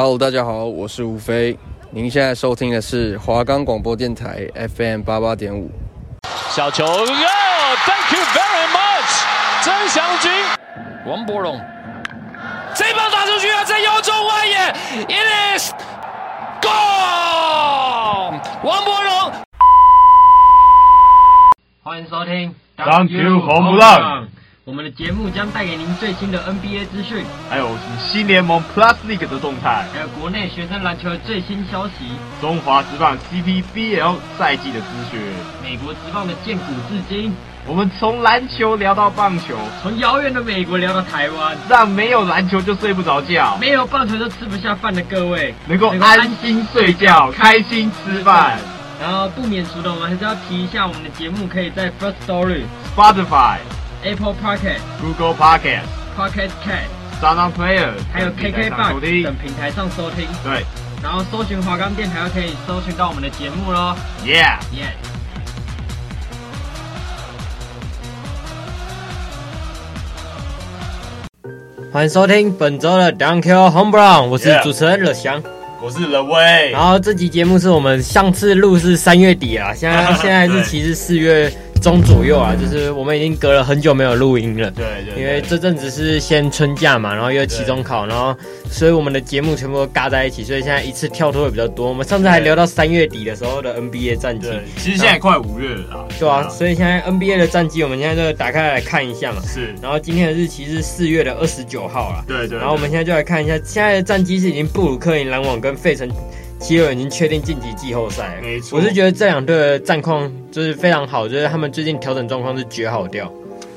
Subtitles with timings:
[0.00, 1.58] Hello，大家好，我是吴飞。
[1.90, 5.68] 您现在收听的是华冈广播电台 FM 八八点五。
[6.50, 9.24] 小球，Yo，Thank you very much，
[9.60, 10.30] 曾祥军，
[11.04, 11.60] 王博龙，
[12.76, 14.56] 这棒打出去啊，在右中外野
[15.08, 15.72] ，It is
[16.62, 19.32] gone，王博龙。
[21.82, 24.28] 欢迎收听，Thank you，红不让。
[24.68, 31.94] 我们的节目将带给您最新的 NBA 资讯，还有新联盟 Plus League 的动态，还有国内学生篮球的最新消息，
[32.38, 35.18] 中华职棒 CPBL 赛季的资讯，
[35.62, 37.34] 美国职棒的建古至今。
[37.66, 48.58] 我们从篮球聊到棒球，从遥远的美国聊到台湾，让没有篮球就睡不着觉，没有棒球就吃不下饭的各位能够安心睡觉，开心吃饭。
[49.00, 52.64] 然后不免俗的，我们还是要提一下，我们的节目可以在 First Story、
[52.94, 53.56] Spotify。
[54.04, 55.80] Apple Pocket、Google Pocket、
[56.16, 56.86] Pocket Cast、
[57.20, 60.24] SoundPlayer，还有 KKBOX 等平台上收听。
[60.44, 60.64] 对，
[61.02, 63.96] 然后搜寻华冈电台，就可以搜寻到我们的节目喽。
[64.24, 64.92] Yeah，Yeah。
[71.92, 75.42] 欢迎收听本周的 Dunk Home Run，我是主持人乐翔，
[75.82, 76.70] 我是乐威。
[76.70, 81.52] 然后这集节目是我们上次录是三月底啊，现在 现在日期是四月。
[81.78, 84.70] 中左右啊，就是我们已经隔了很久没有录音了。
[84.72, 85.22] 对对，对。
[85.22, 88.36] 因为这阵子是先春假嘛，然后又期中考，然后
[88.70, 91.88] 所以我们的节目全部都尬在一起，所以现在一次跳脱会比较多。
[91.88, 94.48] 我们上次还聊到三月底的时候的 NBA 战绩。
[94.48, 96.06] 对，其实现在快五月了啦。
[96.18, 99.40] 对啊，所以现在 NBA 的战绩，我们现在就打开来看一下嘛。
[99.46, 99.74] 是。
[99.80, 102.24] 然后今天的日期是四月的二十九号了。
[102.26, 102.58] 对，对对。
[102.58, 106.08] 然后我们现在就来看一下，现在的战绩是已经布鲁克林篮网跟费城。
[106.60, 108.78] 七六已经确定晋级季后赛，没错。
[108.78, 113.32] 我是觉得这两队的战况就是非常好，就是他们最近调整状况是绝好掉。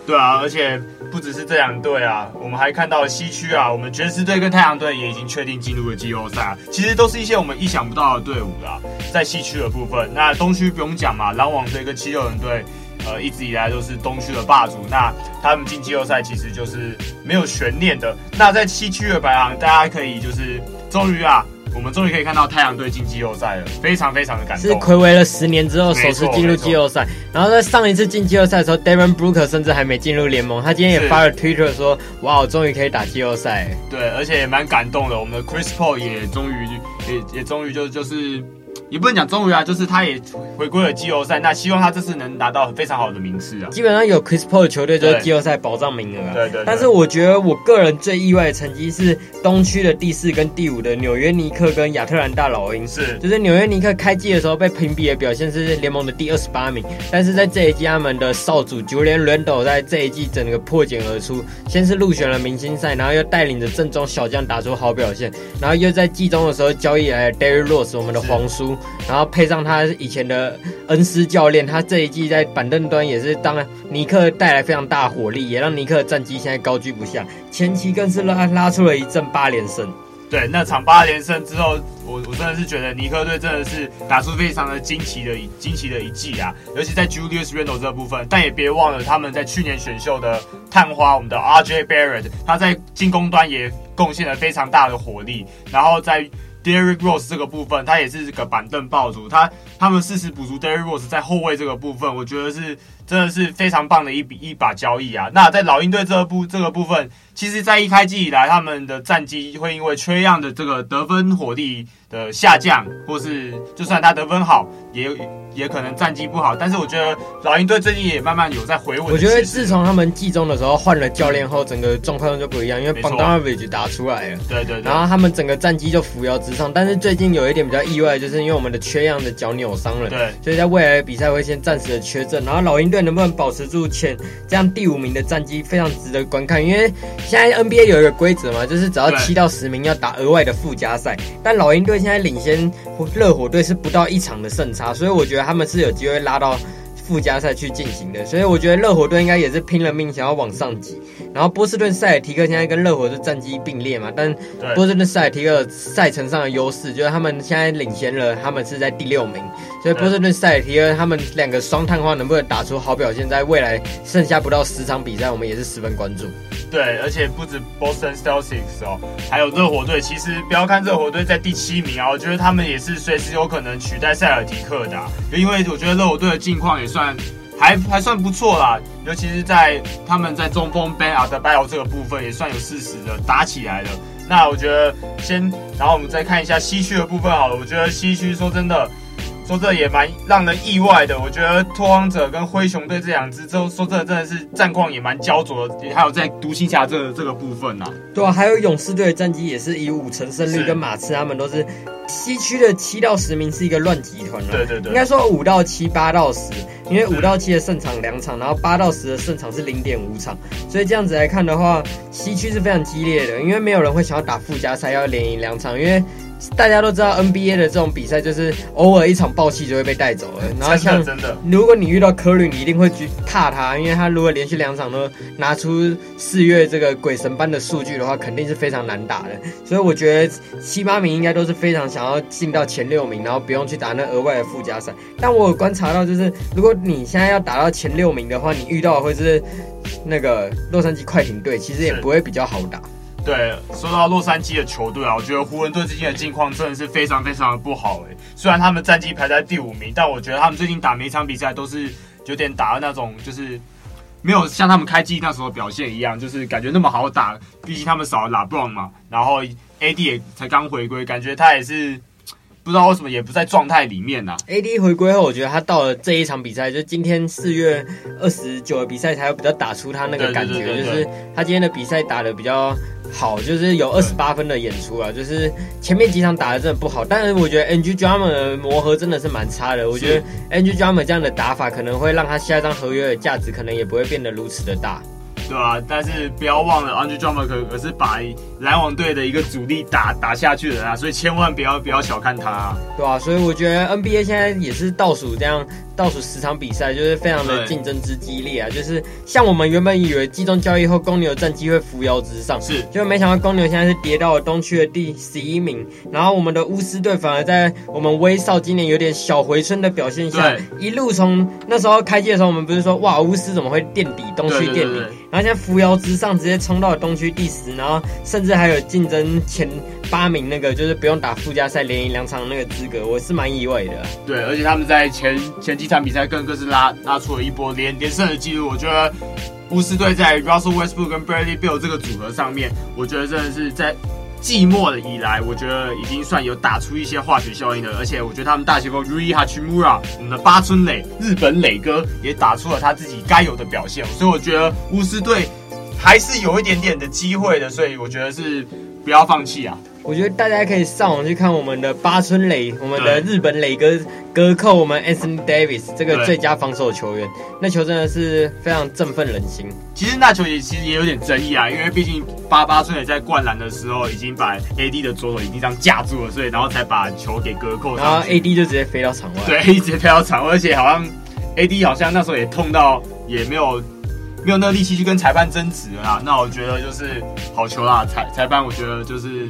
[0.06, 6.58] 对啊，而且不只是这两队啊，我们还看到了西区啊，我们爵士队跟太阳队也已经确定进入了季后赛。
[6.72, 8.80] 其实都是一些我们意想不到的队伍啦，
[9.14, 10.10] 在西区的部分。
[10.14, 12.66] 那东区不用讲嘛，篮网队跟七六人队，
[13.06, 14.80] 呃，一直以来都是东区的霸主。
[14.90, 18.14] 那他们进季后赛其实就是没有悬念的。
[18.38, 21.46] 那在西区的排行，大家可以就是终于啊。
[21.74, 24.70] 我们终于可以看到太阳队进季后赛了，非常非常的感动。
[24.70, 27.08] 是暌违了十年之后首次进入季后赛。
[27.34, 30.62] 然后在上一次进季后赛的时候，Devin Booker 甚至还没进入联盟。
[30.62, 35.18] 他今天也发了 Twitter 说：“哇，我终于可以打季后赛。”对，而且也蛮感动的。
[35.20, 36.68] 我们的 Chris Paul 也终于
[37.08, 38.44] 也也终于就就是。
[38.92, 40.20] 也不能讲终于啊，就是他也
[40.58, 41.40] 回归了季后赛。
[41.40, 43.70] 那希望他这次能达到非常好的名次啊。
[43.72, 46.34] 基本上有 Chris Paul 的球队就是季后赛保障名额啊。
[46.34, 46.64] 对对，对。
[46.66, 52.86] 但是我觉得我个人最意外的成绩是东区的第四跟第五的纽约尼克跟亚特兰大老鹰。
[52.86, 53.18] 是。
[53.20, 65.32] 就是纽约尼克开季的时候被评比的表现是联盟的第二十八名，但是在这一季他们的少主 Julius Randle 在这一季整个破茧而出，先是入选了明星赛，然后又带领着正宗小将打出好表现，
[65.62, 68.78] 然后又在季中的时候交易来了 Derrick Rose 我们的皇叔。
[69.08, 73.58] 然后配上他以前的恩师教练，他这一季在板凳端也是当
[73.90, 77.26] 尼克带来非常大火力，也让尼克的战绩现在高居不下。
[77.52, 79.92] 前期更是拉拉出了一阵八连胜。
[80.30, 86.56] 对，那场八连胜之后，我我真的是觉得尼克队真的是打出非常的惊奇的惊奇的一季啊！
[86.74, 96.26] 尤其在 Julius Randle 这部分，但也别忘了他们在去年选秀的探花，我们的 RJ Barrett，他在进攻端也贡献了非常大的火力，然后在。
[96.64, 102.78] Derrick Rose 这个部分，他也是个板凳爆竹，他他们适时补足 Derrick Rose 在后卫这个部分，我觉得是
[103.12, 105.30] 真的是非常棒的一笔一把交易啊。
[105.34, 115.10] 那在老鹰队这个部这个部分，其实在一开季以来，他们的战绩会因为 Trae Young 的这个得分火力的下降，或是就算他得分好，也
[115.54, 116.56] 也可能战绩不好。
[116.56, 117.14] 但是我觉得
[117.44, 119.12] 老鹰队最近也慢慢有在回稳。
[119.12, 124.40] 我觉得自从他们季中的时候换了教练后，整个状况就不一样，因为 Bogdanovic 打出来了。
[124.48, 124.84] 对对对。
[124.84, 126.72] 然后他们整个战绩就扶摇直上。
[126.72, 130.10] 但是最近有一点比较意外，就是因为我们的 Trae Young 的脚扭伤了。
[130.10, 130.32] 对。
[130.42, 132.46] 所以在未来的比赛会先暂时的缺阵。
[132.46, 134.18] 然后老鹰队能不能保持住前
[134.48, 136.62] 这样第五名的战绩，非常值得观看。
[136.62, 142.02] 因为现在 NBA 有一个规则嘛，就是只要七到十名要打额外的附加赛，但老鹰队。
[142.02, 142.72] 现在领先
[143.14, 146.58] 热火队是不到一场的胜差，所以我觉得他们是有机会拉到
[147.12, 148.26] 附加赛去进行的。
[148.26, 150.98] 所以我觉得热火队应该也是拼了命想要往上挤。
[151.34, 154.34] 然后波士顿塞尔提克现在跟热火的战绩并列嘛，但
[154.76, 159.44] 波士顿塞尔提克赛程上的优势就是他们现在领先了，他们是在第六名。
[159.84, 166.26] 所以波士顿塞尔提克他们两个双探花能不能打出好表现，在未来剩下不到十场比赛，我们也是十分关注。
[166.70, 169.00] 对，而且不止 Boston Celtics 哦，
[169.30, 170.00] 还有热火队。
[170.00, 175.10] 其实不要看热火队在第七名啊，我觉得他们也是随时有可能取代塞尔提克的啊。
[175.32, 177.16] 因为我觉得热火队的近况也算
[177.60, 183.90] 还还算不错啦，尤其是在他们在中锋 Bam Adebayo 这个部分也算有事实的打起来了。
[184.28, 187.56] 那我觉得先，然后我们再看一下西区的部分好了。
[187.56, 188.90] 我觉得西区说真的。
[189.52, 197.92] 说这也蛮让人意外的，我觉得拓荒者跟灰熊队这两支，就说真的真的是战况也蛮焦灼的，还有在独行侠这个这个部分呐、啊。
[198.14, 201.66] 对啊，还有勇士队的战绩也是以五成胜率跟马刺他们都是
[202.08, 204.52] 西区的七到十名是一个乱集团了。
[204.52, 206.54] 对对对，应该说五到七八到十，
[206.90, 210.38] 因为五到七的胜场两场，然后八到十的胜场是零点五场，
[210.70, 216.02] 所以这样子来看的话，西区是非常激烈的，因为没有人会想要打附加赛要连赢两场，因为。
[216.56, 220.44] 大家都知道 NBA 的这种比赛，就是偶尔一场爆气就会被带走了。
[220.60, 221.04] 然后像，
[221.50, 229.30] 如果你遇到科里，你一定会去踏他，因为他如果连续两场都拿出四月这个鬼神般的数据的话，肯定是非常难打的。
[229.66, 234.94] 所以我觉得七八名应该都是非常想要进到前六名，然后不用去打那额外的附加赛。
[235.20, 239.42] 但我有观察到，就是如果你现在要打到前六名的话，你遇到的会是
[240.06, 242.82] 那个洛杉矶快艇队，其实也不会比较好打。
[243.24, 248.16] 对，说到洛杉矶的球队啊，我觉得湖人队最近的境况真的是非常非常的不好哎。
[248.36, 251.94] 虽然他们战绩排在第五名，但我觉得他们最近打每一场比赛都是
[252.26, 253.62] 有点打的那种，就是
[254.24, 257.38] 没有像他们开季那时候表现一样，就是感觉那么好打。
[257.64, 262.02] 毕竟他们少了拉布朗嘛，然后 AD 也才刚回归，感觉他也是
[262.64, 264.38] 不知道为什么也不在状态里面呐、啊。
[264.48, 267.86] AD 回归后，我觉得他到了这一场比赛，就今天四月
[268.20, 272.76] 二十九的比赛，才会比较打出他那个感觉，就是他今天的比赛打得比较。
[273.14, 279.90] 好，就是有二十八分的演出啊，就是前面几场打的真的不好，但是我觉得 Andre Drummond 的磨合真的是蛮差的。
[279.90, 285.02] 我觉得 Andre Drummond 这样的打法可能会让他下一张合约的价值可能也不会变得如此的大。
[285.50, 288.22] 对啊，但是不要忘了 Andre Drummond 可可是把
[288.62, 292.78] 篮网队的一个主力打打下去的啊，所以千万不要不要小看他啊。
[292.96, 295.66] 对啊，所以我觉得 NBA 现在也是倒数这样。
[295.94, 298.70] 倒数十场比赛就是非常的竞争之激烈啊！
[298.70, 314.98] 就是像我们原本以为季中交易后公牛战绩会扶摇直上，是，就没想到公牛现在是跌到了东区的第十一名，然后我们的巫师队反而在我们威少今年有点小回春的表现下，一路从那时候开季的时候，我们不是说哇巫师怎么会垫底东区垫底，
[315.30, 319.70] 然后现在扶摇直上，直接冲到了东区第十，然后甚至还有竞争前
[320.10, 324.06] 八名那个就是不用打附加赛连赢两场那个资格，我是蛮意外的。
[324.26, 328.68] 对，而且他们在前前几场比赛更更是拉拉出了一波连连胜的记录。
[328.68, 329.14] 我觉得
[329.70, 333.96] 巫师队在 Russell Westbrook 跟 Bradley Beal 这个组合上面，我觉得真的是在
[334.42, 337.96] 季末的以来，我觉得已经算有打出一些化学效应的。
[337.98, 344.04] 而且我觉得他们大前锋 Rui Hachimura，我们的八村垒日本垒哥也打出了他自己该有的表现。
[344.18, 345.48] 所以我觉得巫师队
[346.04, 347.70] 还是有一点点的机会的。
[347.70, 348.66] 所以我觉得是
[349.04, 349.78] 不要放弃啊。
[350.04, 353.92] 我觉得大家可以上网去看我们的八村垒，我们的日本垒哥
[354.34, 357.30] 隔扣我们 Anthony Davis 这个最佳防守球员，
[357.62, 359.68] 那球真的是非常振奋人心。
[359.94, 369.42] 其实那球也其实也有点争议啊，因为毕竟八八村垒在灌篮的时候已经把 AD 的左手已经这样架住了，所以然后才把球给隔扣，然后 AD 就直接飞到场外。
[369.46, 371.08] 对，AD 直接飞到场外，而且好像
[371.58, 373.80] AD 好像那时候也痛到也没有
[374.46, 376.22] 没有那个力气去跟裁判争执了啦。
[376.24, 377.24] 那我觉得就是
[377.56, 379.50] 好球啦，裁裁判我觉得就是。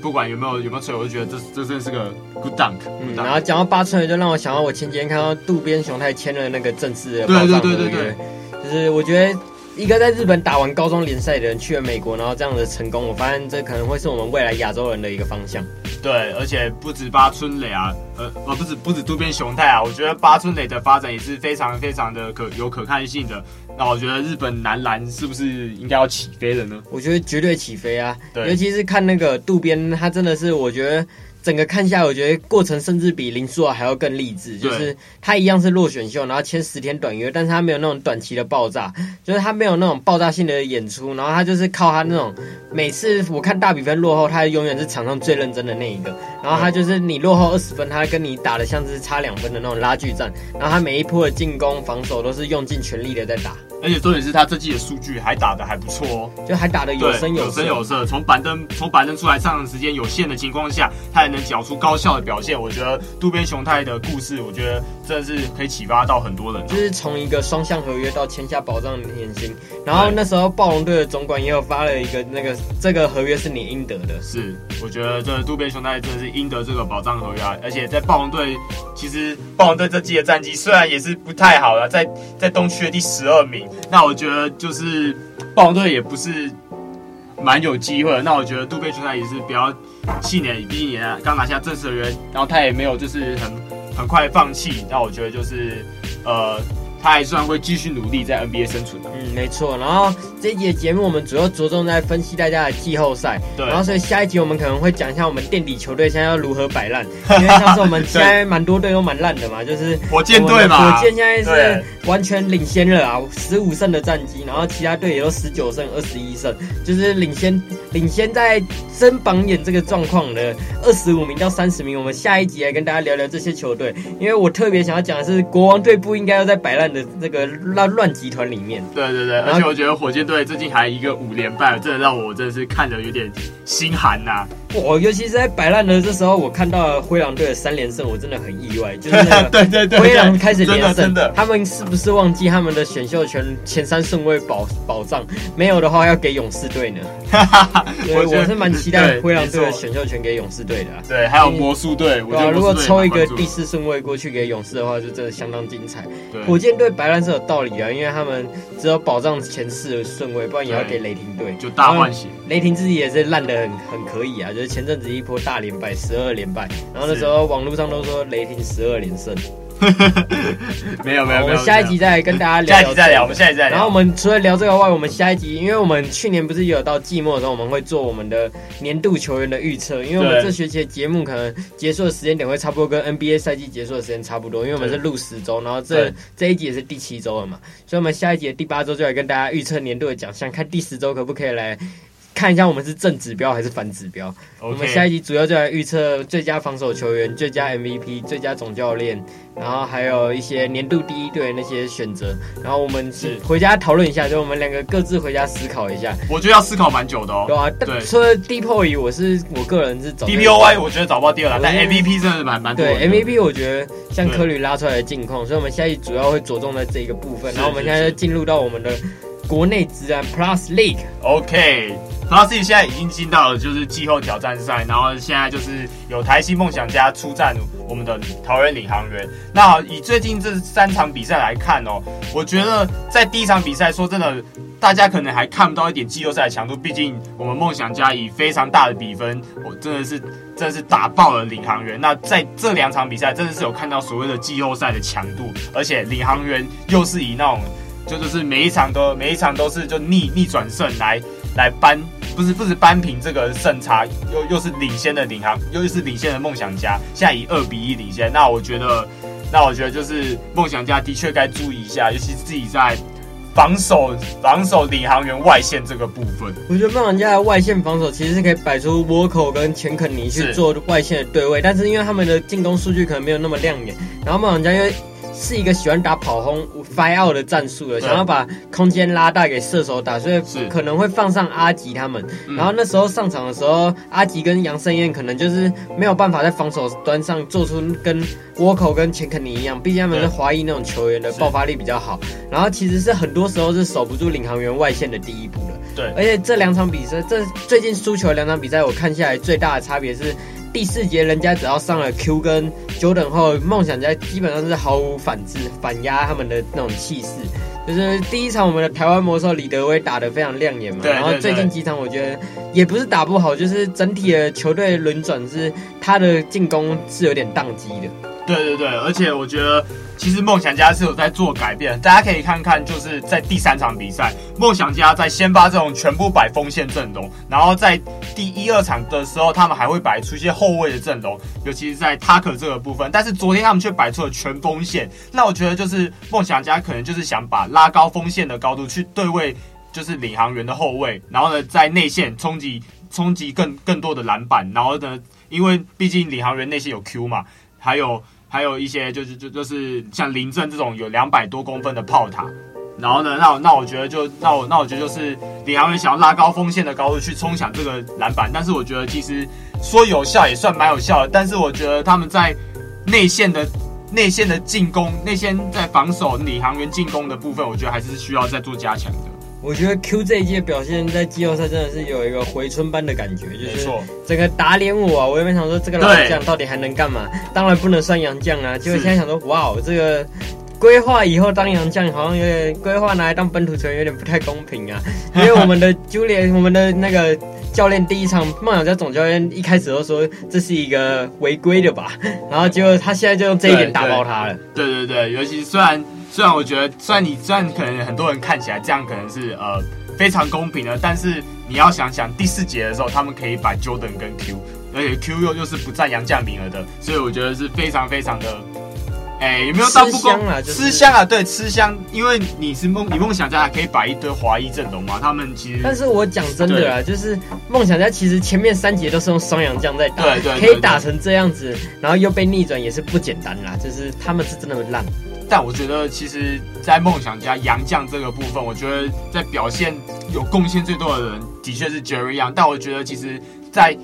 [0.00, 2.78] 不管有没有有没有吹，我就觉得这这真的是个 good dunk。
[3.00, 8.16] 嗯，然后讲到八村垒，就让我想到我前几天看到渡边雄太签了那个正式的对对对对对，
[8.64, 9.38] 就是我觉得
[9.74, 15.64] 一个在日本打完高中联赛的人去了美国，然后这样的成功，我发现这可能会是我们未来亚洲人的一个方向。
[16.02, 23.42] 对，而且不止八村垒啊，呃，呃，不止不止渡边雄太啊，我觉得八村垒的发展也是非常非常的可有可看性的。
[23.78, 26.82] 那我觉得日本男篮是不是应该要起飞了呢？
[26.90, 28.14] 我觉得绝对起飞啊！
[28.34, 31.06] 对，尤其是看那个渡边，他真的是我觉得。
[31.42, 34.56] 整个看下来，我觉得过程甚至比林书豪还要更励志。
[34.58, 38.92] 就是他一样是落选秀，然后签十天短约，但是他没有那种短期的爆炸，
[39.24, 42.34] 就是他没有那种爆炸性的演出，然后他就是靠他那种
[42.72, 46.16] 每次我看大比分落后，他永远是场上最认真的那一个。
[46.42, 50.32] 然后他就是你落后二十分，他跟你打的像是差两分的那种拉锯战。
[50.54, 53.56] 然后他每一波的进攻、防守都是用尽全力的在打。
[53.82, 58.06] 而且重点是他这季的数据还打得还不错哦，就还打得有声有有声有色。
[58.06, 62.60] 从板凳从板凳出来上场时间有限的情况下，他还能缴出高效的表现。
[62.60, 66.66] 我觉得渡边雄太的故事，我觉得真的是可以启发到很多人。
[66.68, 74.22] 就是从一个双向合约到签下保障年薪，然后那时候暴龙队的总管也有发了一个那个这个合约是你应得的。
[74.22, 77.56] 是，我觉得这渡边雄太真的是应得这个保障合约啊。
[77.62, 78.56] 而且在暴龙队，
[78.94, 82.08] 其实暴龙队这季的战绩虽然也是不太好了，在
[82.38, 83.68] 在东区的第十二名。
[83.90, 85.16] 那我觉得就是
[85.54, 86.50] 暴龙队也不是
[87.42, 88.22] 蛮有机会。
[88.22, 89.72] 那我觉得渡边雄太也是比较
[90.20, 93.52] 气馁，第一年刚拿下正式合约，然后他也没有就是很
[93.96, 94.86] 很快放弃。
[94.90, 95.84] 那我觉得就是
[96.24, 96.58] 呃，
[97.02, 99.10] 他还算会继续努力在 NBA 生存的。
[99.14, 99.76] 嗯，没错。
[99.76, 103.66] 然后这一集的节目我们主要着重在分析大家的季后赛，对。
[103.66, 107.04] 然后所以下一集我们可能会讲一下我们垫底球队现在要如何摆烂，
[107.40, 116.54] 因为像是我们现在蛮多队都蛮烂的嘛，就是火箭队嘛，火箭现在是完全领先了啊，十五胜的战绩，然后其他队也都十九胜、二十一胜，
[116.84, 117.60] 就是领先
[117.92, 118.62] 领先在
[118.98, 121.98] 争榜眼这个状况的二十五名到三十名。
[121.98, 128.84] 我们下一集来跟大家聊聊这些球队，因为我特别想要讲的是国王队不应该要在摆烂的那个乱乱集团里面。
[128.94, 133.30] 对对对，而且我觉得火箭队最近还一个五连败，真的让我真的是看着有点
[133.64, 134.48] 心寒呐、啊。
[134.74, 138.96] 我尤其是在摆烂的这时候，我看到了灰狼队的三连胜，我真的很意外。
[138.96, 145.24] 就是那个对对对，灰狼开始连胜，真的，他们是不是忘记他们的选秀权前三顺位保保障？
[145.56, 147.00] 没有的话，要给勇士队呢？
[148.08, 151.02] 我我是蛮期待灰狼队的选秀权给勇士队的、啊。
[151.08, 156.04] 对，还有魔术队，我觉得如果抽一个第四顺位过去给勇士的话，就真的相当精彩。
[156.46, 158.46] 火箭队摆烂是有道理啊，因为他们
[158.78, 162.26] 只有保障前四的顺位，不然也要给雷霆队就大换血。
[162.48, 169.34] 雷霆自己也是烂的很很可以啊，就是前阵子一波大连败，十二连败，然后那时候网络上都说雷霆十二连胜。
[171.04, 173.70] 没 有没有，我们下一集再来跟大家聊，下一集再聊，我们下一集再聊。
[173.72, 178.48] 然后我们除了聊这个外，我们下一集，因为我们去年不是有到季末的时候，我们会做我们的
[178.80, 191.76] 年度球员的预测，因为我们这学期的节目可能结束的时间点会差不多跟 NBA 赛季结束的时间差不多，因为我们是录十周，然后这这一集也是第七周了嘛，所以我们下一集的第八周就来跟大家预测年度的奖项，看第十周可不可以来。
[192.34, 194.28] 看一下我们是正指标还是反指标。
[194.60, 194.68] Okay.
[194.68, 199.22] 我们下一集主要就来预测最佳防守球员、最佳 MVP、最佳总教练，
[199.56, 202.34] 然后还有一些年度第一队那些选择。
[202.62, 206.14] 然后我们是回家讨论一下，就我们两个各自回家思考一下。
[206.30, 207.44] 我觉得要思考蛮久的哦。
[207.48, 208.00] 对啊，对。
[208.00, 211.60] 除了 DPOY，我是我个人是找 DPOY，我觉得找不到第二了。
[211.62, 212.86] 但 MVP 真的是蛮蛮多。
[212.86, 217.52] 对 MVP，我觉得像科里拉出来的近况，所以我们下一集主要会着重在这一个部分。
[217.54, 218.92] 然后我们现在就进入到我们的
[219.48, 221.04] 国内职安 Plus League。
[221.22, 221.96] OK。
[222.32, 227.54] 然后自己现在已经进到了就是季后挑战赛，然后现在就是有台新梦想家出战
[227.86, 229.28] 我们的桃园领航员。
[229.52, 232.00] 那以最近这三场比赛来看哦，
[232.32, 234.42] 我觉得在第一场比赛，说真的，
[234.80, 236.74] 大家可能还看不到一点季后赛的强度。
[236.74, 240.18] 毕竟我们梦想家以非常大的比分，我真的是
[240.56, 242.00] 真的是打爆了领航员。
[242.00, 247.60] 那在这两场比赛，真的是有看到所谓的季后赛的强度，而且领航员又是以那种
[248.06, 251.20] 就就是每一场都每一场都是就逆逆转胜来
[251.54, 252.00] 来扳。
[252.36, 258.30] 不是不是扳平这个胜差，又又是领先的领航，又是领先的梦想家，现在以二比一领先。
[258.32, 259.06] 那我觉得，
[259.52, 262.96] 那我觉得就是梦想家的确该注意一下，尤其是自己在
[263.54, 266.54] 防守防守领航员外线这个部分。
[266.68, 274.92] 我觉得梦想家的外线防守其实是可以摆出沃口跟钱肯尼去做外线的对位，但是因为他们的进攻数据可能没有那么亮眼，然后梦想家又。
[275.32, 282.24] 是一个喜欢打跑轰 fire out 的战术的，想要把空间拉大给射手打，所以可能会放上阿吉他们。
[282.56, 288.22] 然后那时候上场的时候，阿吉跟杨胜燕可能就是没有办法在防守端上做出跟
[288.58, 292.20] 沃口跟钱肯尼一样，毕竟他们是华裔那种球员的爆发力比较好。
[292.50, 295.74] 然后其实是很多时候是守不住领航员外线的第一步的。
[295.96, 300.34] 对，而且这两场比赛，这最近输球两场比赛，我看下来最大的差别是。
[300.72, 307.28] 第四节，人家只要上了 Q 跟 Jordan 后，梦想家基本上是毫无反制、反压他们的那种气势。
[307.86, 312.38] 就是第一场我们的台湾魔兽李德威打得非常亮眼嘛，然后最近几场我觉得
[312.72, 318.31] 也不是打不好，就是整体的球队轮转是他的进攻是有点宕机的。
[318.44, 319.84] 对对对，而且我觉得
[320.16, 327.96] 其实梦想家是有在做改变，大家可以看看，就是在第三场比赛，梦想家在先发这种全部摆锋线阵容，然后在
[328.34, 339.56] 第一二场的时候，他们还会摆出一些后卫的阵容，尤其是在 Tucker 这个部分，但是昨天他们却摆出了全锋线，那我觉得就是梦想家可能就是想把拉高锋线的高度去对位，
[339.92, 345.18] 就是领航员的后卫，然后呢在内线冲击冲击更更多的篮板，然后呢，
[345.48, 347.44] 因为毕竟领航员内线有 Q 嘛。
[347.84, 352.46] 还有还有一些就是就就是像林正这种有两百多公分的炮塔，
[352.96, 355.36] 然后呢，那那我觉得就那我那我觉得就是
[355.66, 359.46] 领航员想要拉高锋线的高度去冲抢这个篮板，但是我觉得其实
[359.82, 362.54] 说有效也算蛮有效的，但是我觉得他们在
[363.04, 363.66] 内线的
[364.12, 369.31] 内线的进攻，内线在防守领航员进攻的部分，我觉得还是需要再做加强的。
[369.62, 373.88] 我觉得 Q 这一届表现在季后赛真的是有一个回春般的感觉，就是
[374.26, 375.26] 整个打脸我啊！
[375.26, 377.28] 我原本想说这个老将到底还能干嘛？
[377.54, 378.76] 当然不能算洋将啊！
[378.76, 380.26] 结果现在想说，哇，这个
[380.80, 385.00] 规划以后当洋将好像有点规划拿来当本土球员有点不太公平啊！
[385.36, 387.38] 因为我们的 Julian，我们的那个
[387.72, 392.18] 教练第一场梦想家总教练一开始都说这是一个违规的吧，
[392.50, 394.58] 然后结果他现在就用这一点打爆他了。
[394.74, 396.04] 对对对，尤其虽然。
[396.32, 399.78] 虽然我觉得，虽然你虽然可能很多人看起来这样可能是呃
[400.16, 404.58] 非常公平的，但是你要想想第四节的时候，他们可以把 Jordan 跟 Q，
[404.94, 408.46] 而且 Q 又又是不占杨将名额的，所以我觉得是非常非常的。
[409.42, 410.20] 哎、欸，有没有到不公？
[410.20, 411.98] 吃香啊，就是、吃香啊，对，吃香。
[412.12, 415.18] 因为你是梦，你梦想家还可以摆一堆华裔阵容嘛。
[415.20, 417.36] 他们其实，但是我讲真的啊，就是
[417.68, 423.76] 梦想家其实前面三节都是用双洋将在打，对对，对，可以打成这样子，然后又被逆转，也是不简单啦。
[423.76, 425.04] 就是他们是真的烂。
[425.50, 429.92] 但我觉得，其实，在梦想家杨将这个部分，我觉得在表现
[430.32, 432.52] 有贡献最多的人，的确是 Jerry Young。
[432.54, 433.94] 但我觉得，其实，在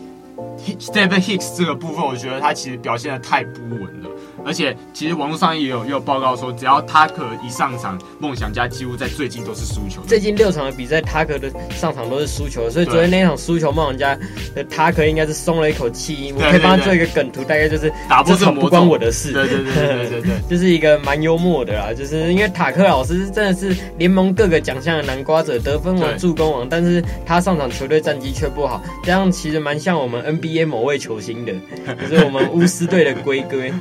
[0.78, 4.08] Stephen Hicks 这个部分，我觉得他其实表现的太不稳了。
[4.44, 10.00] 而且，其实网络上也有也有报告说，只要塔克一上场，梦想家几乎在最近都是输球。
[10.06, 14.18] 最近六场的比赛，塔克的上场都是输球，所以昨天那场输球，梦想家
[14.54, 16.32] 的塔克应该是松了一口气。
[16.36, 19.32] 我可以帮他做一个梗图，大概就是打不成不关我的事。
[19.32, 21.92] 对对对对对对， 就是一个蛮幽默的啦。
[21.92, 31.52] 就是因为塔克老师真的是联盟各个奖项的南瓜者，得分王、助攻王，但是他上场球队战绩却不好，这样其实蛮像我们 NBA 某位球星的，
[32.08, 33.72] 就是我们巫师队的龟龟。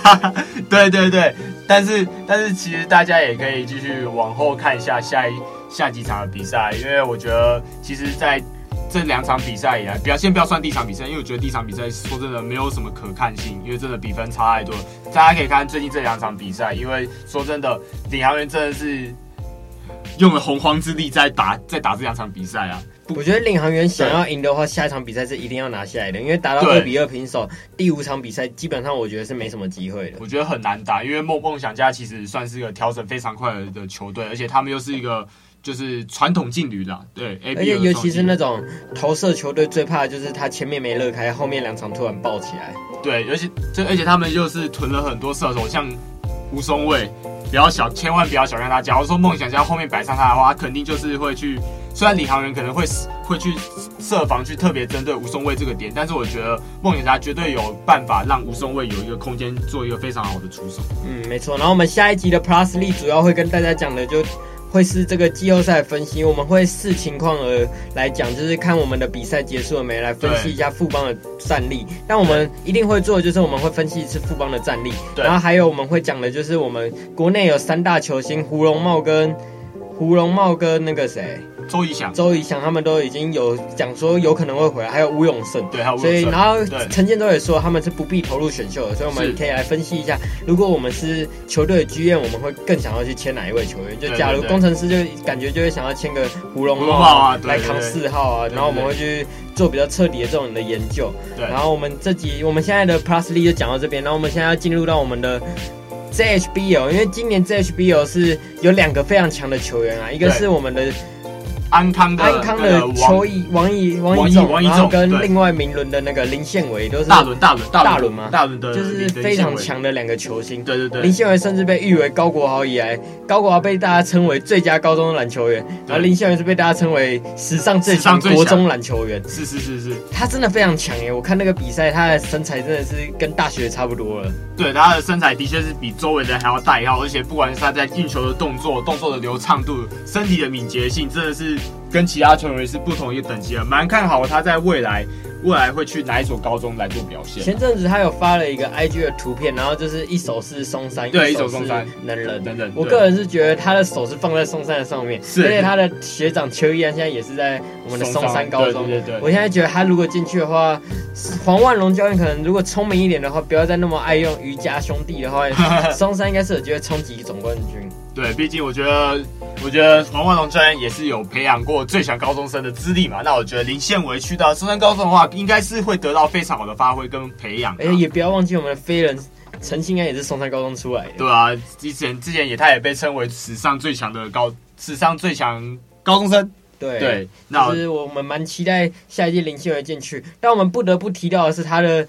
[0.68, 1.34] 对对对，
[1.66, 5.32] 但是但是其实大家也可以继续往后看一下下一
[5.70, 8.42] 下几场的比赛，因为我觉得其实在
[8.90, 14.74] 这两场比赛以来，不要先不要算第一场比赛，因为我觉得第一场比赛说真的没有什么可看性，因为真的比分差太多。
[15.14, 19.14] 大家可以看最近这两场比赛，因为说真的，领航员真的是
[20.18, 22.82] 用了洪荒之力在打在打这两场比赛啊。
[23.14, 30.18] 我觉得领航员想要赢的话，下一场比赛是一定要拿下来的，因为打到二比二平手，第五场比赛基本上我觉得是没什么机会的。
[30.20, 35.24] 我觉得很难打，因为梦梦想家其实算是一个调整非常快的球队，而且他们又是一个
[35.62, 37.38] 就是传统劲旅的，对。
[37.44, 38.60] 而且尤其是那种
[38.92, 42.74] 投射球队，最怕的就是他前面没乐开，后面两场突然爆起来。
[43.04, 45.88] 对，而且这而且他们又是囤了很多射手，像
[46.50, 47.08] 吴松蔚，
[47.50, 48.82] 不要小，千万不要小看他。
[48.82, 51.56] 假如说梦想家后面摆上他的话，他肯定就是会去。
[51.96, 52.84] 虽然领航员可能会
[53.24, 53.54] 会去
[53.98, 60.82] 设防去特别针对吴松蔚这个点，但是我觉得梦想家绝对有办法让吴松蔚有一个空间做一个非常好的出手。
[61.06, 61.56] 嗯，没错。
[61.56, 64.22] 然后我们下一集的 Plus League 主要会跟大家讲的就
[64.70, 71.86] 会是这个季后赛分析，我们会视情况而来讲，就是看我们的比赛结束了没，来分析一下富邦的战力。
[72.06, 79.34] 但我们一定会做的就是我们会分析一次富邦的战力，然后还有我们会讲的就是我们国内有三大球星胡荣茂跟
[79.96, 81.40] 胡荣茂跟那个谁。
[81.68, 93.98] 周仪翔，周仪翔他们都已经有讲说有可能会回来，还有吴永胜，对，还有吴永胜，所以然后陈建州也说他们是不必投入选秀的，所以我们可以来分析一下，如果我们是球队的剧院我们会更想要去签哪一位球员？
[94.00, 101.12] 就假如工程师就感觉就会想要签个胡龙浩啊来扛四号啊，然后我们会去做比较彻底的这种的研究。
[101.36, 105.40] 对，然后我们这集我们现在的 Plus League 就讲到这边，然后我们现在要进入到我们的
[106.12, 110.92] ZHBL，因为今年 ZHBL 是有两个非常强的球员啊，一个是我们的。
[111.70, 118.28] 安康的安康的球衣王毅王毅仲，然后跟另外明伦的那个林宪伟都是大轮大轮大轮吗？
[118.30, 120.62] 大轮的就是非常强的两个球星。
[120.62, 129.22] 对对对，林宪伟甚至被誉为高国豪以来，高国豪被大家称为最佳高中篮球员，然后林宪伟是被大家称为史上最强国中篮球员。
[129.28, 131.12] 是是是是，他真的非常强耶！
[131.12, 134.32] 我看那个比赛，他的身材真的是跟大学差不多了。
[134.56, 141.56] 对，他的身材的确是比周围的人还要大一号，而且不管是他在运球的动作、动作的流畅度、身体的敏捷性，真的是。
[141.96, 145.02] 跟其他球员是不同一个等级的，蛮看好他在未来
[145.42, 147.42] 未来会去哪一所高中来做表现。
[147.42, 152.70] 前阵子他有发了一个 IG 的图片，然后就是一手是松山，对，一手松山能人等等。
[152.74, 158.86] 我个人是觉得他的手是放在松山的上面，是而且他的学长邱一安现在也是在我们的松山高中。
[158.86, 160.78] 对对对，我现在觉得他如果进去的话，
[161.46, 165.48] 黄万龙教练可能如果聪明一点的话，不要再那么爱用瑜伽兄弟的话，
[165.92, 167.88] 松山应该是有机会冲击总冠军。
[168.16, 169.22] 对，毕竟我觉得，
[169.62, 173.20] 我觉得黄万龙教练也是有培养过最强高中生的资历嘛。
[173.22, 177.76] 那我觉得林宪维去到松山高中的话，应该是会得到非常好的发挥跟培养。
[177.78, 179.18] 哎，也不要忘记我们的飞人
[179.60, 181.12] 陈信安也是松山高中出来的。
[181.18, 186.50] 对啊，之前之前也他也被称为史上最强的高，史上最强高中生。
[186.78, 192.08] 对对，那其实我们蛮期待下一届林宪维进去，但我们不得不提到的是他的。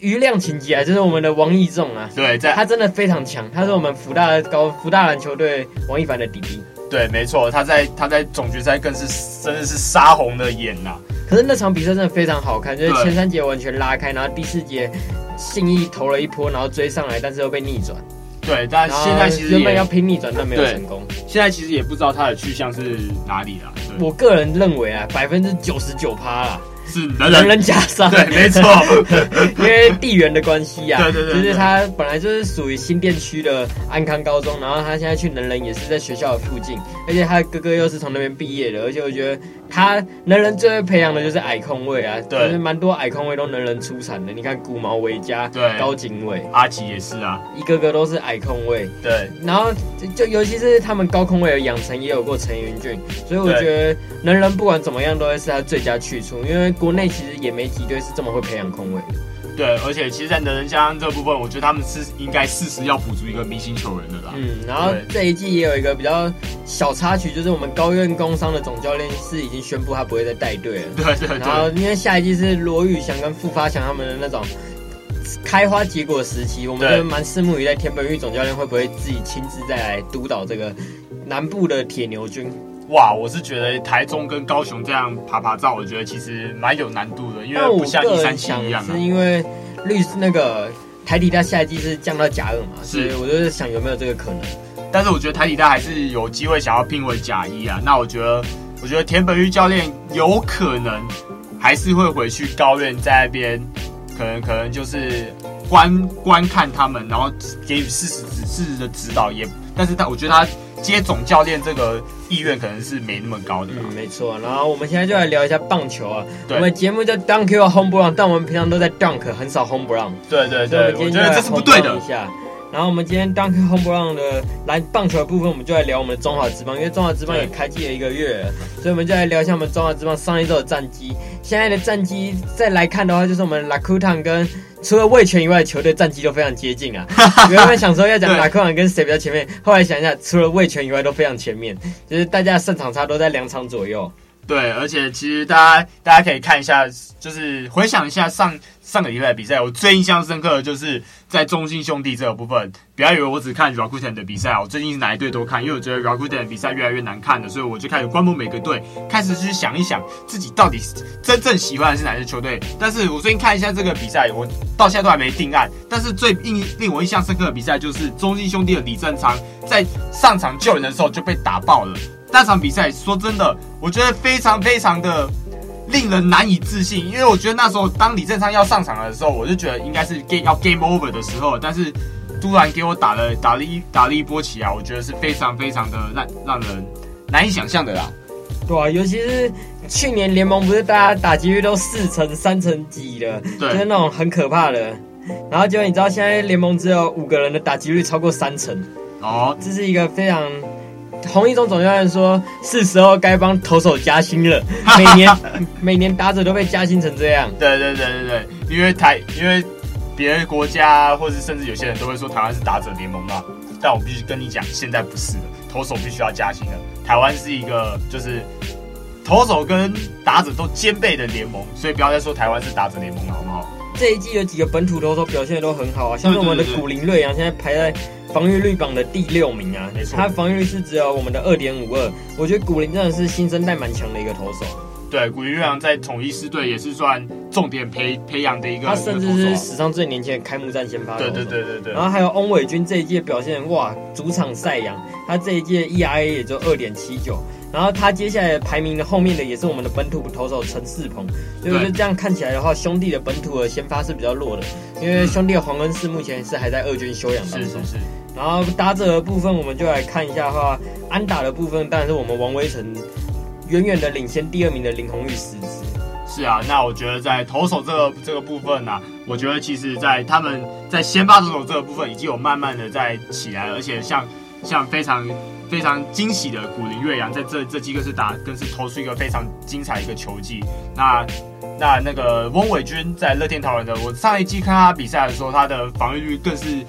[0.00, 6.62] 余量情节啊，就是我们的王义仲啊，对，在他真的非常强，他是我们福大的高福大篮球队王一凡的弟弟。
[6.90, 9.06] 对，没错，他在他在总决赛更是
[9.44, 11.00] 真的是杀红了眼呐、啊。
[11.28, 14.90] 可是那场比赛真的非常好看，就是前三节完全拉开，然后第四节
[15.36, 17.96] 信义投了一波，然后追上来，但是又被逆转。
[18.40, 21.02] 对，但现在其实原本要拼逆转，但没有成功。
[21.28, 23.72] 现在其实也不知道他的去向是哪里了。
[24.00, 26.60] 我个人认为啊，百分之九十九趴啦。
[26.90, 28.62] 是能人，加上，对，没错，
[29.58, 36.76] 因为地缘的关系啊，对对对，对，就是他本来就是属于新店区的安康高中，然后他现在去能人也是在学校的附近，
[37.06, 49.70] 而且他哥哥又是从那边毕业的，而且我觉得他能人最会培养的就是矮控卫啊，对，就是蛮多矮控卫都能人出产的，你看古毛维嘉，对，高景伟，阿吉也是啊，一个个都是矮控卫，对，然后
[50.14, 52.98] 就尤其是他们高空位的养成也有过陈云俊，
[53.28, 59.20] 所以我觉得能人不管怎么样都会是他最佳去处，因为国内其实也没几队是这么会培养控卫的。
[59.56, 64.32] 对，而且其实，在能人加上这部分，我觉得他们是应该适时要补足一个明星球员的啦。
[64.34, 66.32] 嗯，然后这一季也有一个比较
[66.64, 70.88] 小插曲，就是我们高院工商的总教练是已经宣布他不会再带队了。
[70.96, 71.38] 对对对。
[71.40, 74.42] 然后因为下一季是罗宇翔跟傅发祥他们的那种
[75.44, 80.74] 开花结果时期，我们就蛮拭目以待，田本玉总教练会不会自己亲自再来督导这个
[81.26, 82.50] 南部的铁牛军。
[82.90, 88.86] 哇，我是觉得台中跟高雄这样爬爬照，我觉得其实蛮有难度的，因为不像一三七一样、啊。
[88.92, 89.44] 是因为
[89.84, 90.68] 绿那个
[91.06, 94.40] 台底大下一季是降到甲二嘛，是所以我就是想有没有这个可能。
[94.90, 97.80] 但是我觉得台底大还是有机会想要拼回甲一啊。
[97.84, 98.42] 那我觉得，
[98.82, 101.00] 我觉得田本玉教练有可能
[101.60, 103.62] 还是会回去高院在那边，
[104.18, 105.32] 可能可能就是
[105.68, 107.30] 观观看他们，然后
[107.68, 109.30] 给予适时适时的指导。
[109.30, 110.44] 也，但是他我觉得他。
[110.82, 113.72] 接总教练这个意愿可能是没那么高的。
[113.78, 114.38] 嗯，没错。
[114.40, 116.24] 然后我们现在就来聊一下棒球啊。
[116.48, 116.56] 对。
[116.56, 120.12] 我们节目叫 Dunk Your Home Run，但我们平常都在 Dunk，很少 Home Run。
[120.28, 120.94] 对对对。
[120.94, 121.96] 我觉得这是不对的。
[121.96, 122.28] 一下。
[122.72, 131.12] 然后我们今天 Dunk Home Run 的篮棒球的部分，我们就来聊我们的中华职棒，因为中华职棒也开季了一个月了，所以我们就来聊一下我们中华职棒上一周的战绩。
[131.42, 134.48] 现在的战绩再来看的话，就是我们 Rakuten 跟
[134.82, 137.06] 除了卫权以外的球队战绩都非常接近啊。
[137.50, 141.76] 原本想说要讲 Rakuten 跟谁比较前面，后来想一下，除了卫权以外都非常前面，
[142.08, 144.10] 就是大家的胜场差都在两场左右。
[144.46, 146.84] 对，而且其实大家大家可以看一下，
[147.20, 148.58] 就是回想一下上
[148.90, 152.72] 上个礼拜比赛，我最印象深刻的就是在中信兄弟这个部分。
[152.96, 160.80] 不要以为我只看 Rakuten 的比赛，我最近是哪一队都看，因为我觉得 Rakuten 的比赛越来越难看了，所以我就开始观摩每个队，开始去想一想自己到底
[161.22, 162.58] 真正喜欢的是哪支球队。
[162.80, 164.44] 但是我最近看一下这个比赛，我
[164.76, 165.70] 到现在都还没定案。
[165.88, 171.96] 但是最印令我印象深刻的比赛就是中信兄弟的李正昌在上场救人的时候就被打爆了。
[172.32, 175.30] 那场比赛，说真的，我觉得非常非常的
[175.90, 181.92] 令人难以置信，因为我觉得那时候当李正昌要上场的时候，我就觉得应该是 game 要 game over 的时候，但是
[182.40, 186.86] 突然给我打了打了一打了一波起啊，我觉得是非常非常的让让人
[187.28, 188.10] 难以想象的啦。
[188.66, 189.52] 对啊，尤其是
[189.88, 194.96] 去年联盟不是大家打击率都四成三成几的，对，就是那种很可怕的。
[195.50, 198.82] 然后结果你知道现在联盟只有五个人的打击率超过三成，
[199.20, 200.42] 哦，这是一个非常。
[201.28, 204.62] 洪一中总教练说：“是时候该帮投手加薪了。
[204.98, 205.36] 每年
[205.80, 207.50] 每年打者都被加薪成这样。
[207.58, 209.62] 对对对对对，因为台因为
[210.16, 213.44] 别的国家，或是甚至有些人都会说台湾是打者联盟嘛。
[213.80, 216.72] 但我必须跟你讲，现在不是了，投手必须要加薪了。
[217.06, 218.42] 台湾是一个就是
[219.24, 219.92] 投手跟
[220.24, 223.66] 打者都兼备的联盟，所以不要再说台湾是打者联盟了，好不好？
[223.94, 227.94] 这一季有几个本土投手表现都很好啊，像是我们的古林瑞阳，现在排在。”
[228.32, 232.12] 防御率榜的第六名啊，没错，他防御率是只有我们的二点五二。
[232.36, 234.64] 我觉得古林真的是新生代蛮强的一个投手。
[235.10, 238.86] 对，古林睿炀在统一师队也是算重点培培养的一个。
[238.86, 241.18] 他甚至是史上最年轻的开幕战先发。
[241.18, 241.92] 对对对对对。
[241.92, 247.42] 然后还有翁伟军这一届表现哇，主场赛扬，他这一届 ERA 也就二点七九。
[247.72, 251.26] 然后他接下来排名的后面的也是我们的本土投手陈世鹏，
[251.60, 254.62] 所以我觉得这样看起来的话，兄弟的本土的先发是比较弱的，
[255.00, 257.80] 因为兄弟的黄恩寺目前是还在二军休养当中。
[257.82, 257.96] 是是是。
[258.34, 262.94] 然后打者的部分，我们就来看一下的话，安打的部分当然是我们王威成
[263.68, 265.66] 远远的领先第二名的林红玉十支。
[266.26, 274.24] 是啊，那我觉得在投手这个这个部分呢、啊，我觉得其实在他们在先发投手这个部分已经有慢慢的在起来，而且像
[274.62, 275.28] 像非常
[275.70, 280.64] 非常惊喜的古林岳阳在这这几个是打更是投出一个非常精彩的一个球技。
[280.96, 281.24] 那
[281.78, 286.84] 那那个翁伟军在乐天桃园的，我上一季看他比赛的时候，他的防御率更是。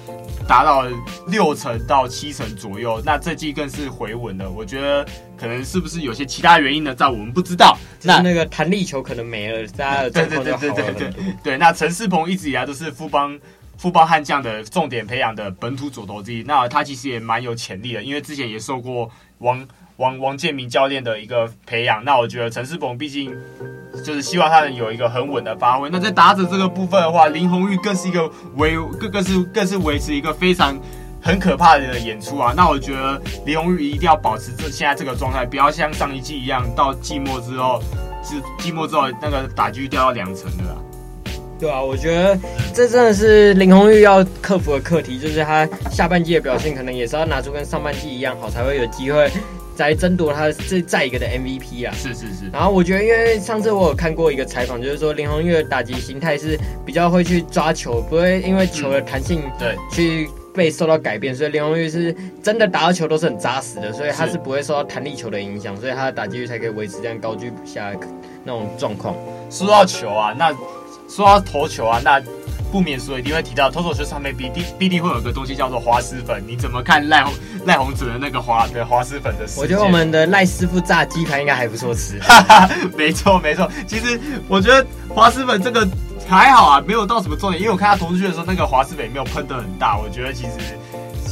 [0.48, 0.84] 达到
[1.28, 4.50] 六成到七成左右，那这季更是回稳了。
[4.50, 5.06] 我觉得
[5.38, 6.92] 可能是不是有些其他原因呢？
[6.92, 7.78] 在我们不知道。
[8.02, 10.60] 那那个弹力球可能没了，大家的状况就好了。
[10.60, 11.36] 对对对对对对。
[11.44, 13.38] 对，那陈世鹏一直以来都是富邦
[13.76, 16.42] 富邦悍将的重点培养的本土左投之一。
[16.42, 22.04] 那他其实也蛮有潜力的，因为之前也受过王王王建民教练的一个培养。
[22.04, 23.34] 那我觉得陈世鹏毕竟。
[24.02, 25.90] 就是希望他能有一个很稳的发挥。
[25.90, 30.74] 那在打者这个部分的话，林红玉更是一个维，更更是更是维持一个非常
[31.20, 32.54] 很可怕的演出啊。
[32.56, 37.82] 那我觉得林泓育一定要保持这现在这个状态，不要像上一季一样到季末之后
[38.58, 40.81] 季末之后那个打击掉到两成的啦。
[41.62, 42.36] 对啊，我觉得
[42.74, 49.30] 这真的是林红玉要克服的课题，就是他下半季的表现可能也是要拿出跟上半季一样好，才会有机会
[49.76, 51.94] 再争夺他这再一个的 MVP 啊。
[51.94, 52.50] 是是是。
[52.52, 67.92] 然后我觉得，因为上次我有看过一个采访，就是说林红玉的打击形态是比较会去抓球，不会因为球的弹性对去被受到改变，所以林红玉是真的打到球都是很扎实的，所以他是不会受到弹力球的影响，所以他的打击率才可以维持这样高居不下
[68.42, 69.14] 那种状况。
[69.48, 70.52] 说到球啊，那。
[71.14, 72.18] 说到投球啊，那
[72.72, 76.42] 不免说一定会提到投手球上面必定必定会有一个东西叫做滑石粉。
[76.48, 77.22] 你怎么看赖
[77.66, 79.60] 赖宏哲的那个滑的滑石粉的事？
[79.60, 82.18] 我觉得我们的赖师傅炸鸡排应该还不错吃。
[82.20, 85.86] 哈 哈没错没错，其实我觉得滑石粉这个
[86.26, 90.52] 还好啊，没有到什么重点，因为我看他投出去的时候，那个滑石粉也没有喷得很大，我觉得其实。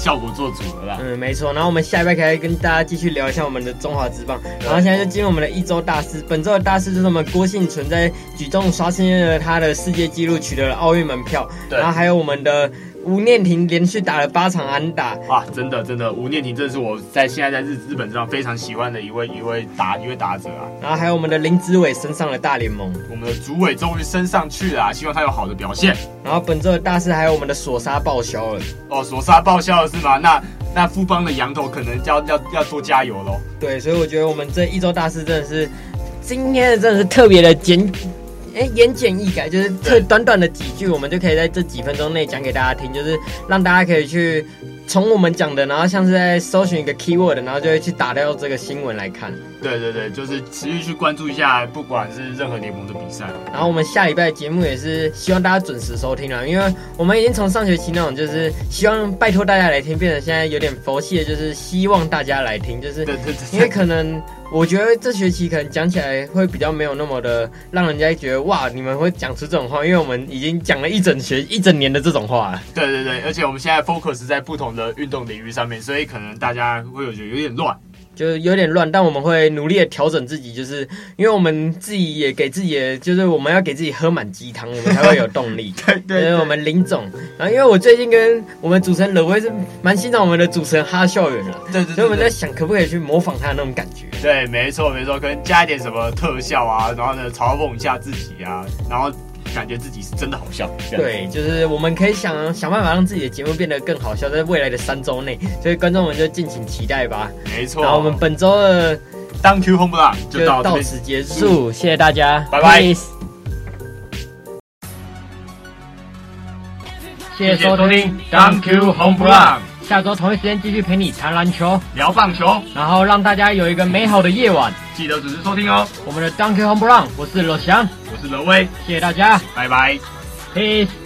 [0.01, 0.99] 效果做足了啦。
[1.03, 1.53] 嗯，没错。
[1.53, 4.41] 然后我们下一拜可以跟大家继续聊一下我们的中华之棒。
[4.65, 6.25] 然后现在就进入我们的一周大事。
[6.27, 11.47] 本周的大事就是我们郭信存在举重刷新了他的世界纪录，取得了奥运门票。
[11.69, 11.79] 对。
[11.79, 12.71] 然后还有我们的。
[13.05, 15.45] 吴念婷连续打了八场安打啊！
[15.55, 20.69] 真的真的，吴念婷真的是我在现在在日日本上非常喜欢的一位一位打一位打者啊。
[20.83, 25.97] 然后还有我们的林子伟升上了大联盟，我们的主委终于升上去了，希望他有好的表现。
[26.23, 28.61] 然后本周的大事还有我们的索杀报销了
[28.91, 30.19] 哦，索杀报销了是吗？
[30.19, 30.43] 那
[30.75, 33.41] 那富邦的羊头可能要要要多加油喽。
[33.59, 35.69] 对，所以我觉得我们这一周大事真的是
[36.21, 37.91] 今天的真的是特别的简。
[38.55, 44.45] 哎，言简意赅，就是特短短的几句，我们就可以在这几分钟内讲给大家听，就是让大家可以去
[44.87, 49.33] 从我们讲的，然后像是在搜寻一个 keyword，然后就会去打掉这个新闻来看。
[49.63, 53.27] 对对对，就是持续去关注一下，不管是任何联盟的比赛。
[53.53, 63.07] 然后我们下礼拜节目也是希望大家准时收听了，因为我们已经从上学期那种就是希望拜托大家来听，变成现在有点佛系的，就是希望大家来听，就是
[63.53, 64.21] 因为可能。
[64.53, 72.63] 我觉得这学期可能讲起来会比较没有那么的让人家觉得哇，你们会讲出这种话，因为我们已经讲了一整学一整年的这种话了。
[72.75, 77.79] 对对对，而且我们现在 focus 在不同的运动领域上面，所以可能大家会有觉得有点乱。
[78.21, 85.73] 就是有点乱，但我们会努力的调整自己，就是因为我们自己也给自己的，就是我们要给自己喝满鸡汤，我们才会有动力。
[85.87, 94.05] 对，对对，因为我们林总，然后因为我最近跟我们主持人乐威是蛮欣赏我们的主持人哈校园了，对，对对对，所以我们在想可不可以去模仿他的那种感觉。
[94.21, 99.11] 对，没错没错，可能加一点什么特效啊，然后呢嘲讽一下自己啊，然后。
[99.55, 107.31] 感觉自己是真的好笑，对，就是我们可以想想办法让自己的节目变得更好笑，在未来的三周内，所以观众们就敬请期待吧。
[107.57, 108.99] 没错，然后我们本周的
[109.43, 112.83] Thank you Home Run 就到到此结束，谢谢大家，拜拜。
[117.37, 124.73] 谢谢收听 Thank you Home Run，下周同一时间继续陪你谈篮球、聊棒球，然后让大家有一个美好的夜晚。
[124.95, 125.85] 记得准时收听哦。
[126.07, 127.89] 我们的 you Home Run，我是罗翔。
[128.13, 129.99] 我是罗威，谢谢大家，拜拜
[130.55, 131.00] ，Peace。